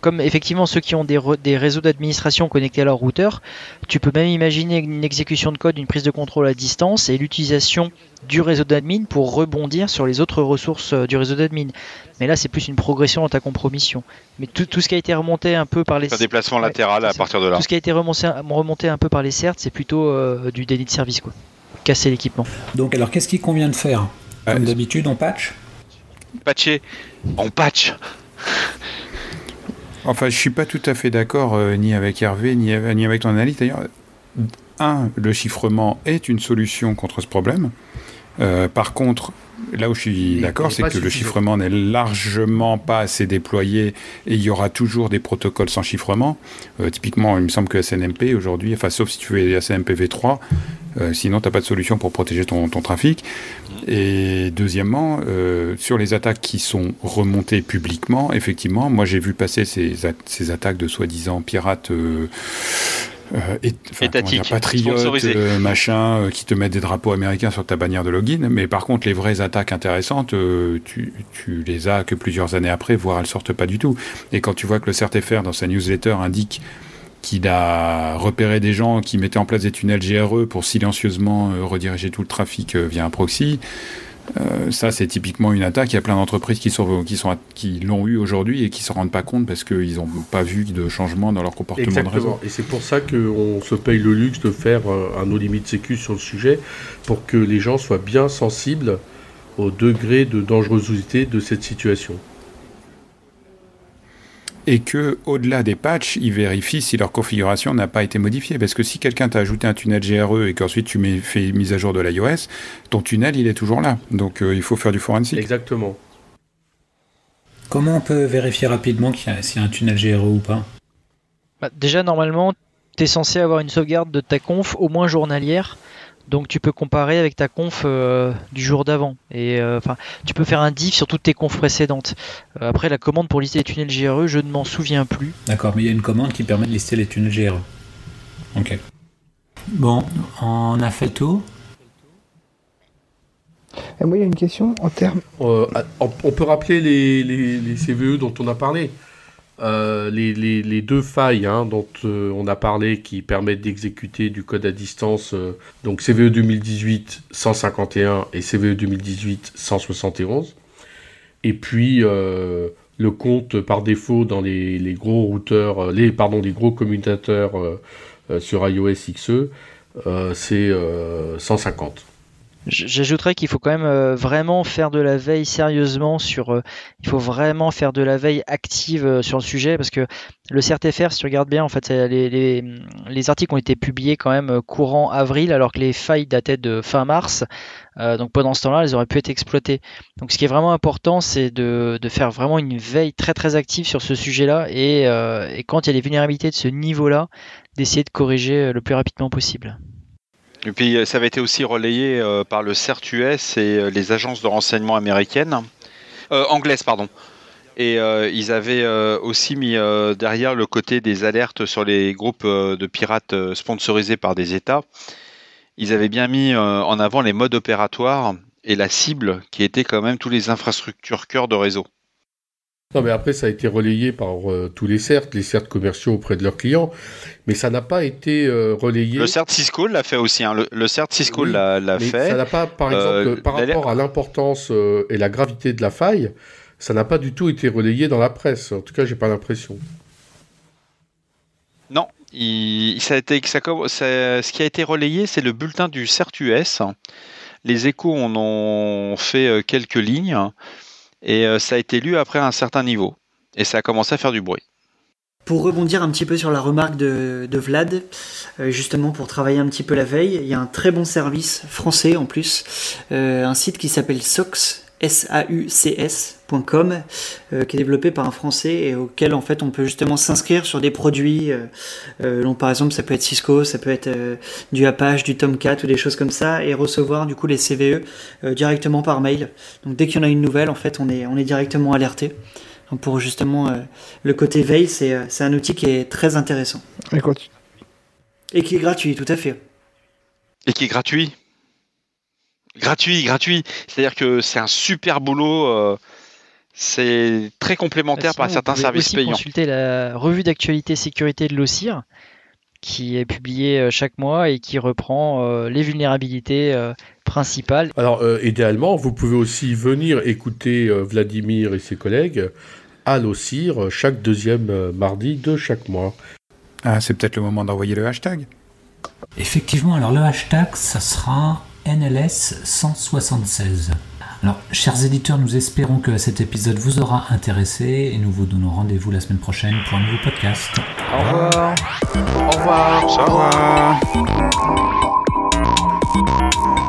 comme 0.00 0.20
effectivement 0.20 0.66
ceux 0.66 0.78
qui 0.78 0.94
ont 0.94 1.02
des, 1.02 1.18
des 1.42 1.56
réseaux 1.56 1.80
d'administration 1.80 2.48
connectés 2.48 2.82
à 2.82 2.84
leur 2.84 2.94
routeur, 2.94 3.42
tu 3.88 3.98
peux 3.98 4.12
même 4.14 4.28
imaginer 4.28 4.78
une 4.78 5.02
exécution 5.02 5.50
de 5.50 5.58
code, 5.58 5.78
une 5.78 5.88
prise 5.88 6.04
de 6.04 6.12
contrôle 6.12 6.46
à 6.46 6.54
distance 6.54 7.08
et 7.08 7.18
l'utilisation 7.18 7.90
du 8.28 8.40
réseau 8.40 8.62
d'admin 8.62 9.02
pour 9.02 9.34
rebondir 9.34 9.90
sur 9.90 10.06
les 10.06 10.20
autres 10.20 10.42
ressources 10.42 10.92
euh, 10.92 11.08
du 11.08 11.16
réseau 11.16 11.34
d'admin. 11.34 11.66
Mais 12.20 12.28
là, 12.28 12.36
c'est 12.36 12.48
plus 12.48 12.68
une 12.68 12.76
progression 12.76 13.22
dans 13.22 13.28
ta 13.28 13.40
compromission. 13.40 14.04
Mais 14.38 14.46
tout, 14.46 14.66
tout, 14.66 14.80
ce 14.80 14.88
qui 14.88 14.94
a 14.94 14.98
été 14.98 15.12
remonté 15.12 15.56
un 15.56 15.66
peu 15.66 15.82
par 15.82 15.98
les... 15.98 16.14
Un 16.14 16.16
déplacement 16.16 16.60
latéral 16.60 17.04
à 17.04 17.14
partir 17.14 17.40
de 17.40 17.48
là. 17.48 17.56
Tout 17.56 17.62
ce 17.62 17.68
qui 17.68 17.74
a 17.74 17.78
été 17.78 17.90
remonté, 17.90 18.28
remonté 18.48 18.88
un 18.88 18.96
peu 18.96 19.08
par 19.08 19.24
les 19.24 19.32
CERT, 19.32 19.54
c'est 19.56 19.70
plutôt 19.70 20.06
euh, 20.06 20.52
du 20.52 20.66
déni 20.66 20.84
de 20.84 20.90
service, 20.90 21.20
quoi. 21.20 21.32
Casser 21.84 22.10
l'équipement. 22.10 22.46
Donc 22.74 22.94
alors, 22.94 23.10
qu'est-ce 23.10 23.28
qu'il 23.28 23.40
convient 23.40 23.68
de 23.68 23.76
faire 23.76 24.08
Comme 24.46 24.64
d'habitude, 24.64 25.06
on 25.06 25.14
patch 25.14 25.54
patcher. 26.44 26.82
On 27.36 27.50
patch. 27.50 27.94
Enfin, 30.04 30.28
je 30.28 30.36
suis 30.36 30.50
pas 30.50 30.66
tout 30.66 30.82
à 30.86 30.94
fait 30.94 31.10
d'accord 31.10 31.54
euh, 31.54 31.76
ni 31.76 31.94
avec 31.94 32.20
Hervé 32.20 32.54
ni, 32.54 32.76
ni 32.94 33.06
avec 33.06 33.22
ton 33.22 33.30
analyse. 33.30 33.56
D'ailleurs, 33.56 33.84
un, 34.78 35.10
le 35.14 35.32
chiffrement 35.32 35.98
est 36.04 36.28
une 36.28 36.40
solution 36.40 36.94
contre 36.94 37.20
ce 37.20 37.26
problème. 37.26 37.70
Euh, 38.40 38.68
par 38.68 38.92
contre, 38.92 39.32
là 39.72 39.90
où 39.90 39.94
je 39.94 40.00
suis 40.00 40.40
d'accord, 40.40 40.72
c'est 40.72 40.82
que 40.82 40.98
le 40.98 41.08
chiffrement 41.08 41.56
n'est 41.56 41.68
largement 41.68 42.78
pas 42.78 43.00
assez 43.00 43.26
déployé 43.26 43.88
et 44.26 44.34
il 44.34 44.42
y 44.42 44.50
aura 44.50 44.70
toujours 44.70 45.08
des 45.08 45.18
protocoles 45.18 45.70
sans 45.70 45.82
chiffrement. 45.82 46.36
Euh, 46.80 46.90
typiquement, 46.90 47.38
il 47.38 47.44
me 47.44 47.48
semble 47.48 47.68
que 47.68 47.80
SNMP 47.80 48.34
aujourd'hui, 48.36 48.74
enfin, 48.74 48.90
sauf 48.90 49.10
si 49.10 49.18
tu 49.18 49.34
fais 49.34 49.60
SNMP 49.60 49.90
v3, 49.90 50.38
euh, 51.00 51.12
sinon 51.12 51.40
tu 51.40 51.48
n'as 51.48 51.52
pas 51.52 51.60
de 51.60 51.64
solution 51.64 51.98
pour 51.98 52.12
protéger 52.12 52.44
ton, 52.44 52.68
trafic. 52.68 53.24
Et 53.86 54.50
deuxièmement, 54.50 55.20
euh, 55.26 55.74
sur 55.78 55.98
les 55.98 56.14
attaques 56.14 56.40
qui 56.40 56.58
sont 56.58 56.94
remontées 57.02 57.62
publiquement, 57.62 58.32
effectivement, 58.32 58.90
moi 58.90 59.04
j'ai 59.04 59.18
vu 59.18 59.34
passer 59.34 59.64
ces, 59.64 59.94
ces 60.24 60.50
attaques 60.50 60.76
de 60.76 60.88
soi-disant 60.88 61.42
pirates. 61.42 61.90
Euh, 63.34 63.58
et, 63.62 63.72
étatique, 64.00 64.48
patriotes, 64.48 65.24
euh, 65.24 65.58
machin, 65.58 66.18
euh, 66.18 66.30
qui 66.30 66.44
te 66.44 66.54
mettent 66.54 66.72
des 66.72 66.80
drapeaux 66.80 67.12
américains 67.12 67.50
sur 67.50 67.64
ta 67.64 67.76
bannière 67.76 68.04
de 68.04 68.10
login. 68.10 68.48
Mais 68.48 68.66
par 68.68 68.84
contre, 68.84 69.06
les 69.06 69.12
vraies 69.12 69.40
attaques 69.40 69.72
intéressantes, 69.72 70.34
tu, 70.84 71.12
tu, 71.32 71.64
les 71.66 71.88
as 71.88 72.04
que 72.04 72.14
plusieurs 72.14 72.54
années 72.54 72.70
après, 72.70 72.96
voire 72.96 73.18
elles 73.18 73.26
sortent 73.26 73.52
pas 73.52 73.66
du 73.66 73.78
tout. 73.78 73.96
Et 74.32 74.40
quand 74.40 74.54
tu 74.54 74.66
vois 74.66 74.78
que 74.78 74.86
le 74.86 74.92
CertFR, 74.92 75.42
dans 75.42 75.52
sa 75.52 75.66
newsletter, 75.66 76.12
indique 76.12 76.60
qu'il 77.22 77.48
a 77.48 78.16
repéré 78.16 78.60
des 78.60 78.74
gens 78.74 79.00
qui 79.00 79.16
mettaient 79.16 79.38
en 79.38 79.46
place 79.46 79.62
des 79.62 79.72
tunnels 79.72 80.00
GRE 80.00 80.46
pour 80.46 80.64
silencieusement 80.64 81.52
rediriger 81.62 82.10
tout 82.10 82.20
le 82.20 82.28
trafic 82.28 82.76
via 82.76 83.04
un 83.04 83.10
proxy, 83.10 83.58
euh, 84.40 84.70
ça, 84.70 84.90
c'est 84.90 85.06
typiquement 85.06 85.52
une 85.52 85.62
attaque. 85.62 85.92
Il 85.92 85.96
y 85.96 85.98
a 85.98 86.02
plein 86.02 86.14
d'entreprises 86.14 86.58
qui, 86.58 86.70
sont, 86.70 87.04
qui, 87.04 87.16
sont, 87.16 87.36
qui 87.54 87.80
l'ont 87.80 88.06
eu 88.06 88.16
aujourd'hui 88.16 88.64
et 88.64 88.70
qui 88.70 88.80
ne 88.80 88.86
se 88.86 88.92
rendent 88.92 89.10
pas 89.10 89.22
compte 89.22 89.46
parce 89.46 89.64
qu'ils 89.64 89.96
n'ont 89.96 90.08
pas 90.30 90.42
vu 90.42 90.64
de 90.64 90.88
changement 90.88 91.32
dans 91.32 91.42
leur 91.42 91.54
comportement 91.54 91.86
Exactement. 91.86 92.10
de 92.10 92.14
réseau. 92.14 92.40
Et 92.42 92.48
c'est 92.48 92.62
pour 92.62 92.82
ça 92.82 93.00
qu'on 93.00 93.60
se 93.62 93.74
paye 93.74 93.98
le 93.98 94.14
luxe 94.14 94.40
de 94.40 94.50
faire 94.50 94.90
euh, 94.90 95.10
un 95.20 95.26
no 95.26 95.36
limit 95.36 95.62
sécu 95.64 95.96
sur 95.96 96.14
le 96.14 96.18
sujet 96.18 96.58
pour 97.06 97.26
que 97.26 97.36
les 97.36 97.60
gens 97.60 97.78
soient 97.78 97.98
bien 97.98 98.28
sensibles 98.28 98.98
au 99.58 99.70
degré 99.70 100.24
de 100.24 100.40
dangerosité 100.40 101.26
de 101.26 101.38
cette 101.38 101.62
situation 101.62 102.14
et 104.66 104.80
que 104.80 105.18
au-delà 105.26 105.62
des 105.62 105.74
patchs, 105.74 106.16
ils 106.16 106.32
vérifient 106.32 106.82
si 106.82 106.96
leur 106.96 107.12
configuration 107.12 107.74
n'a 107.74 107.86
pas 107.86 108.02
été 108.02 108.18
modifiée. 108.18 108.58
Parce 108.58 108.74
que 108.74 108.82
si 108.82 108.98
quelqu'un 108.98 109.28
t'a 109.28 109.40
ajouté 109.40 109.66
un 109.66 109.74
tunnel 109.74 110.00
GRE 110.00 110.46
et 110.46 110.54
qu'ensuite 110.54 110.86
tu 110.86 110.98
mets, 110.98 111.18
fais 111.18 111.52
mise 111.52 111.72
à 111.72 111.78
jour 111.78 111.92
de 111.92 112.00
l'iOS, 112.00 112.48
ton 112.90 113.02
tunnel 113.02 113.36
il 113.36 113.46
est 113.46 113.54
toujours 113.54 113.80
là. 113.80 113.98
Donc 114.10 114.42
euh, 114.42 114.54
il 114.54 114.62
faut 114.62 114.76
faire 114.76 114.92
du 114.92 114.98
forensic. 114.98 115.38
Exactement. 115.38 115.96
Comment 117.68 117.96
on 117.96 118.00
peut 118.00 118.24
vérifier 118.24 118.68
rapidement 118.68 119.12
s'il 119.12 119.32
y, 119.32 119.58
a 119.58 119.62
un 119.62 119.68
tunnel 119.68 119.96
GRE 119.96 120.24
ou 120.24 120.38
pas? 120.38 120.64
Bah, 121.60 121.70
Déjà 121.74 122.02
normalement, 122.02 122.52
tu 122.96 123.04
es 123.04 123.06
censé 123.06 123.40
avoir 123.40 123.60
une 123.60 123.68
sauvegarde 123.68 124.10
de 124.10 124.20
ta 124.20 124.38
conf 124.38 124.76
au 124.78 124.88
moins 124.88 125.08
journalière 125.08 125.78
Donc 126.28 126.48
tu 126.48 126.58
peux 126.58 126.72
comparer 126.72 127.18
avec 127.18 127.36
ta 127.36 127.48
conf 127.48 127.84
du 128.52 128.62
jour 128.62 128.84
d'avant. 128.84 129.16
Et 129.30 129.62
enfin, 129.62 129.96
tu 130.24 130.34
peux 130.34 130.44
faire 130.44 130.60
un 130.60 130.70
diff 130.70 130.94
sur 130.94 131.06
toutes 131.06 131.22
tes 131.22 131.34
confs 131.34 131.58
précédentes. 131.58 132.14
après, 132.60 132.88
la 132.88 132.98
commande 132.98 133.28
pour 133.28 133.40
lister 133.40 133.58
les 133.58 133.64
tunnels 133.64 133.88
GRE, 133.88 134.26
je 134.26 134.38
ne 134.38 134.50
m'en 134.50 134.64
souviens 134.64 135.04
plus. 135.04 135.32
D'accord, 135.46 135.74
mais 135.76 135.82
il 135.82 135.86
y 135.86 135.88
a 135.88 135.92
une 135.92 136.02
commande 136.02 136.32
qui 136.32 136.42
permet 136.42 136.66
de 136.66 136.72
lister 136.72 136.96
les 136.96 137.06
tunnels 137.06 137.32
GRE. 137.32 137.60
Ok. 138.56 138.78
Bon, 139.68 140.04
on 140.42 140.80
a 140.80 140.90
fait 140.90 141.06
le 141.06 141.12
tour. 141.12 141.42
Et 144.00 144.04
moi, 144.04 144.16
il 144.16 144.20
y 144.20 144.22
a 144.22 144.26
une 144.26 144.34
question 144.34 144.74
en 144.80 144.90
termes. 144.90 145.20
Euh, 145.40 145.66
on 146.00 146.08
peut 146.08 146.44
rappeler 146.44 146.80
les, 146.80 147.76
CVE 147.76 148.18
dont 148.18 148.34
on 148.38 148.48
a 148.48 148.54
parlé. 148.54 148.90
Euh, 149.60 150.10
les, 150.10 150.82
deux 150.82 151.02
failles 151.02 151.46
hein, 151.46 151.64
dont 151.64 151.86
euh, 152.04 152.32
on 152.32 152.46
a 152.48 152.56
parlé 152.56 153.00
qui 153.00 153.22
permettent 153.22 153.60
d'exécuter 153.60 154.28
du 154.28 154.42
code 154.42 154.66
à 154.66 154.72
distance, 154.72 155.34
donc 155.84 156.02
CVE 156.02 156.30
2018 156.30 157.22
151 157.30 158.26
et 158.32 158.40
CVE 158.40 158.74
2018 158.74 159.52
171. 159.54 160.56
Et 161.44 161.52
puis 161.52 161.98
le 162.00 163.10
compte 163.10 163.60
par 163.60 163.82
défaut 163.82 164.24
dans 164.24 164.40
les, 164.40 164.94
gros 164.98 165.24
routeurs, 165.24 165.92
les, 165.92 166.10
les 166.10 166.52
gros 166.52 166.72
commutateurs 166.72 167.52
sur 168.40 168.68
iOS 168.68 168.92
XE, 169.12 169.48
c'est 170.34 170.72
150. 171.38 172.06
J'ajouterais 172.66 173.34
qu'il 173.34 173.48
faut 173.48 173.58
quand 173.58 173.70
même 173.70 173.84
euh, 173.84 174.14
vraiment 174.14 174.64
faire 174.64 174.90
de 174.90 174.98
la 174.98 175.18
veille 175.18 175.44
sérieusement 175.44 176.18
sur. 176.18 176.54
Euh, 176.54 176.62
il 177.02 177.08
faut 177.08 177.18
vraiment 177.18 177.70
faire 177.70 177.92
de 177.92 178.02
la 178.02 178.16
veille 178.16 178.42
active 178.46 179.04
euh, 179.04 179.22
sur 179.22 179.36
le 179.36 179.42
sujet 179.42 179.76
parce 179.76 179.90
que 179.90 180.06
le 180.50 180.60
CRTFR, 180.62 181.12
si 181.12 181.18
tu 181.18 181.26
regardes 181.26 181.50
bien, 181.50 181.62
en 181.62 181.68
fait, 181.68 181.88
les, 181.88 182.30
les, 182.30 182.64
les, 183.06 183.30
articles 183.30 183.52
ont 183.54 183.58
été 183.58 183.76
publiés 183.76 184.16
quand 184.16 184.30
même 184.30 184.62
courant 184.62 185.10
avril 185.10 185.52
alors 185.52 185.72
que 185.72 185.78
les 185.78 185.92
failles 185.92 186.26
dataient 186.26 186.56
de 186.56 186.80
fin 186.82 187.04
mars. 187.04 187.44
donc 187.98 188.30
pendant 188.32 188.52
ce 188.52 188.62
temps-là, 188.62 188.82
elles 188.82 188.94
auraient 188.94 189.06
pu 189.06 189.18
être 189.18 189.30
exploitées. 189.30 189.80
Donc 190.18 190.32
ce 190.32 190.38
qui 190.38 190.44
est 190.44 190.48
vraiment 190.48 190.72
important, 190.72 191.20
c'est 191.22 191.50
de, 191.50 191.98
de, 192.00 192.08
faire 192.10 192.30
vraiment 192.30 192.58
une 192.58 192.76
veille 192.76 193.14
très 193.14 193.32
très 193.32 193.56
active 193.56 193.86
sur 193.86 194.02
ce 194.02 194.14
sujet-là 194.14 194.66
et, 194.68 195.04
et 195.04 195.64
quand 195.64 195.86
il 195.86 195.90
y 195.90 195.90
a 195.90 195.94
des 195.94 196.02
vulnérabilités 196.02 196.50
de 196.50 196.54
ce 196.54 196.68
niveau-là, 196.68 197.28
d'essayer 197.78 198.04
de 198.04 198.10
corriger 198.10 198.72
le 198.72 198.80
plus 198.82 198.94
rapidement 198.94 199.30
possible. 199.30 199.78
Et 200.66 200.72
puis 200.72 200.96
euh, 200.96 201.04
ça 201.04 201.18
avait 201.18 201.26
été 201.26 201.40
aussi 201.40 201.64
relayé 201.64 202.20
euh, 202.20 202.42
par 202.42 202.62
le 202.62 202.72
CERT-US 202.72 203.56
et 203.58 203.78
euh, 203.78 203.90
les 203.90 204.12
agences 204.12 204.40
de 204.40 204.46
renseignement 204.46 204.96
américaines, 204.96 205.62
anglaises 206.30 206.82
pardon. 206.82 207.08
Et 207.76 207.96
ils 207.96 208.52
avaient 208.52 208.86
aussi 209.16 209.56
mis 209.56 209.76
derrière 210.16 210.54
le 210.54 210.64
côté 210.64 211.00
des 211.00 211.24
alertes 211.24 211.66
sur 211.66 211.84
les 211.84 212.12
groupes 212.12 212.44
de 212.46 212.86
pirates 212.86 213.34
sponsorisés 213.54 214.16
par 214.16 214.34
des 214.36 214.54
États. 214.54 214.82
Ils 215.76 215.92
avaient 215.92 216.08
bien 216.08 216.28
mis 216.28 216.54
en 216.56 216.98
avant 217.00 217.20
les 217.20 217.32
modes 217.32 217.54
opératoires 217.54 218.34
et 218.62 218.76
la 218.76 218.88
cible 218.88 219.42
qui 219.50 219.64
était 219.64 219.84
quand 219.84 220.02
même 220.02 220.18
tous 220.18 220.28
les 220.28 220.50
infrastructures 220.50 221.26
cœur 221.26 221.46
de 221.46 221.56
réseau. 221.56 221.84
Non, 222.94 223.02
mais 223.02 223.10
après, 223.10 223.32
ça 223.32 223.46
a 223.46 223.50
été 223.50 223.66
relayé 223.66 224.12
par 224.12 224.50
euh, 224.50 224.70
tous 224.72 224.86
les 224.86 224.98
CERT, 224.98 225.34
les 225.34 225.42
CERT 225.42 225.68
commerciaux 225.68 226.14
auprès 226.14 226.36
de 226.36 226.44
leurs 226.44 226.56
clients, 226.56 226.92
mais 227.48 227.54
ça 227.54 227.68
n'a 227.68 227.82
pas 227.82 228.04
été 228.04 228.46
euh, 228.46 228.74
relayé. 228.74 229.18
Le 229.18 229.26
CERT 229.26 229.50
Cisco 229.50 229.88
l'a 229.88 230.04
fait 230.04 230.16
aussi, 230.16 230.44
hein. 230.44 230.54
le, 230.70 230.86
CERT 230.86 231.12
Cisco 231.12 231.44
l'a 231.44 231.80
fait. 231.98 232.30
Ça 232.30 232.36
n'a 232.36 232.46
pas, 232.46 232.68
par 232.68 232.92
euh, 232.92 233.22
exemple, 233.22 233.42
par 233.42 233.54
rapport 233.54 233.90
à 233.90 233.96
l'importance 233.96 234.70
et 235.10 235.18
la 235.18 235.28
gravité 235.28 235.72
de 235.72 235.82
la 235.82 235.90
faille, 235.90 236.32
ça 236.78 236.94
n'a 236.94 237.04
pas 237.04 237.18
du 237.18 237.32
tout 237.32 237.48
été 237.48 237.68
relayé 237.68 238.06
dans 238.06 238.18
la 238.18 238.30
presse. 238.30 238.70
En 238.70 238.80
tout 238.80 238.94
cas, 238.94 239.04
j'ai 239.04 239.16
pas 239.16 239.28
l'impression. 239.28 239.76
Non, 241.90 242.06
ça 243.00 243.14
a 243.14 243.16
été, 243.16 243.40
ça, 243.44 243.60
ce 243.60 244.52
qui 244.52 244.62
a 244.62 244.66
été 244.66 244.84
relayé, 244.84 245.26
c'est 245.26 245.40
le 245.40 245.52
bulletin 245.52 245.88
du 245.88 246.06
CERT-US. 246.06 246.82
Les 247.64 247.88
échos 247.88 248.14
en 248.14 248.36
ont 248.36 249.16
fait 249.16 249.64
quelques 249.66 249.94
lignes. 249.96 250.38
Et 251.24 251.46
euh, 251.46 251.58
ça 251.58 251.74
a 251.74 251.78
été 251.78 252.00
lu 252.00 252.16
après 252.16 252.38
un 252.38 252.52
certain 252.52 252.82
niveau. 252.82 253.14
Et 253.56 253.64
ça 253.64 253.78
a 253.78 253.82
commencé 253.82 254.14
à 254.14 254.18
faire 254.18 254.32
du 254.32 254.42
bruit. 254.42 254.62
Pour 255.44 255.62
rebondir 255.62 256.02
un 256.02 256.10
petit 256.10 256.24
peu 256.24 256.36
sur 256.36 256.50
la 256.50 256.60
remarque 256.60 256.96
de, 256.96 257.48
Vlad, 257.52 258.02
euh, 258.60 258.70
justement 258.70 259.10
pour 259.10 259.26
travailler 259.26 259.58
un 259.58 259.68
petit 259.68 259.82
peu 259.82 259.94
la 259.94 260.04
veille, 260.04 260.36
il 260.36 260.46
y 260.46 260.54
a 260.54 260.60
un 260.60 260.66
très 260.66 260.90
bon 260.90 261.04
service 261.04 261.62
français 261.68 262.16
en 262.16 262.24
plus, 262.24 262.64
euh, 263.12 263.44
un 263.44 263.54
site 263.54 263.76
qui 263.76 263.90
s'appelle 263.90 264.22
SOX, 264.22 264.83
saucs.com 265.08 267.02
euh, 267.52 267.64
qui 267.64 267.76
est 267.76 267.78
développé 267.78 268.10
par 268.10 268.26
un 268.26 268.30
Français 268.30 268.74
et 268.74 268.94
auquel 268.94 269.34
en 269.34 269.40
fait 269.40 269.62
on 269.62 269.70
peut 269.70 269.84
justement 269.84 270.16
s'inscrire 270.16 270.66
sur 270.66 270.80
des 270.80 270.90
produits. 270.90 271.52
Euh, 271.52 271.66
euh, 272.22 272.42
donc 272.42 272.58
par 272.58 272.70
exemple 272.70 272.92
ça 272.92 273.02
peut 273.02 273.14
être 273.14 273.22
Cisco, 273.22 273.64
ça 273.64 273.78
peut 273.78 273.90
être 273.90 274.10
du 274.72 274.86
Apache, 274.86 275.24
du 275.24 275.36
Tomcat 275.36 275.76
ou 275.82 275.86
des 275.86 275.96
choses 275.96 276.16
comme 276.16 276.30
ça 276.30 276.64
et 276.64 276.74
recevoir 276.74 277.26
du 277.26 277.34
coup 277.34 277.46
les 277.46 277.56
CVE 277.56 278.02
directement 278.54 279.02
par 279.02 279.20
mail. 279.20 279.50
Donc 279.84 279.96
dès 279.96 280.06
qu'il 280.06 280.16
y 280.16 280.18
en 280.18 280.22
a 280.22 280.28
une 280.28 280.40
nouvelle 280.40 280.70
en 280.70 280.74
fait 280.74 281.00
on 281.00 281.08
est, 281.08 281.26
on 281.26 281.36
est 281.36 281.44
directement 281.44 281.92
alerté. 281.92 282.32
Donc 282.90 283.00
pour 283.00 283.18
justement 283.20 283.72
le 284.22 284.34
côté 284.34 284.62
veille 284.62 284.88
c'est 284.88 285.14
un 285.40 285.52
outil 285.52 285.74
qui 285.74 285.86
est 285.86 286.10
très 286.10 286.36
intéressant. 286.36 286.82
Et, 287.12 287.20
et 288.52 288.62
qui 288.62 288.76
est 288.76 288.80
gratuit 288.80 289.14
tout 289.14 289.24
à 289.28 289.36
fait. 289.36 289.60
Et 290.66 290.72
qui 290.72 290.84
est 290.84 290.88
gratuit 290.88 291.34
gratuit, 292.78 293.22
gratuit. 293.24 293.62
C'est-à-dire 293.86 294.14
que 294.14 294.40
c'est 294.40 294.58
un 294.58 294.66
super 294.66 295.20
boulot. 295.20 295.66
Euh, 295.66 295.96
c'est 296.72 297.52
très 297.58 297.76
complémentaire 297.76 298.32
bah, 298.32 298.44
par 298.44 298.50
certains 298.50 298.74
services 298.74 299.06
aussi 299.06 299.16
payants. 299.16 299.30
consulter 299.32 299.64
la 299.64 300.16
revue 300.16 300.42
d'actualité 300.42 300.96
sécurité 300.96 301.46
de 301.46 301.54
l'OCIR, 301.54 302.02
qui 302.80 303.16
est 303.16 303.24
publiée 303.24 303.78
euh, 303.78 303.90
chaque 303.90 304.18
mois 304.18 304.48
et 304.48 304.58
qui 304.58 304.78
reprend 304.78 305.44
euh, 305.44 305.68
les 305.68 305.82
vulnérabilités 305.82 306.74
principales. 307.24 307.90
Alors, 307.96 308.22
idéalement, 308.42 308.96
vous 308.96 309.12
pouvez 309.12 309.36
aussi 309.36 309.74
venir 309.74 310.20
écouter 310.26 310.88
Vladimir 310.88 311.74
et 311.74 311.78
ses 311.78 311.96
collègues 311.96 312.50
à 313.06 313.18
l'OCIR 313.18 313.90
chaque 313.90 314.22
deuxième 314.22 314.90
mardi 314.92 315.36
de 315.36 315.56
chaque 315.56 315.88
mois. 315.88 316.14
Ah, 316.82 317.00
c'est 317.00 317.14
peut-être 317.14 317.36
le 317.36 317.42
moment 317.42 317.64
d'envoyer 317.64 317.94
le 317.94 318.06
hashtag. 318.06 318.46
Effectivement, 319.38 319.94
alors 319.94 320.12
le 320.12 320.20
hashtag, 320.20 320.74
ça 320.74 321.00
sera 321.00 321.64
NLS 321.86 322.60
176. 322.64 323.90
Alors, 324.42 324.58
chers 324.72 325.04
éditeurs, 325.04 325.38
nous 325.38 325.56
espérons 325.56 325.98
que 325.98 326.16
cet 326.18 326.40
épisode 326.40 326.78
vous 326.78 326.98
aura 327.00 327.26
intéressé 327.30 328.10
et 328.12 328.18
nous 328.18 328.30
vous 328.30 328.46
donnons 328.46 328.70
rendez-vous 328.70 329.10
la 329.10 329.20
semaine 329.20 329.38
prochaine 329.38 329.74
pour 329.88 329.98
un 329.98 330.02
nouveau 330.02 330.18
podcast. 330.22 330.70
Au 331.12 331.18
revoir. 331.18 331.74
Au 332.14 332.50
revoir. 332.50 333.04
Au 333.04 333.24
revoir. 336.62 336.83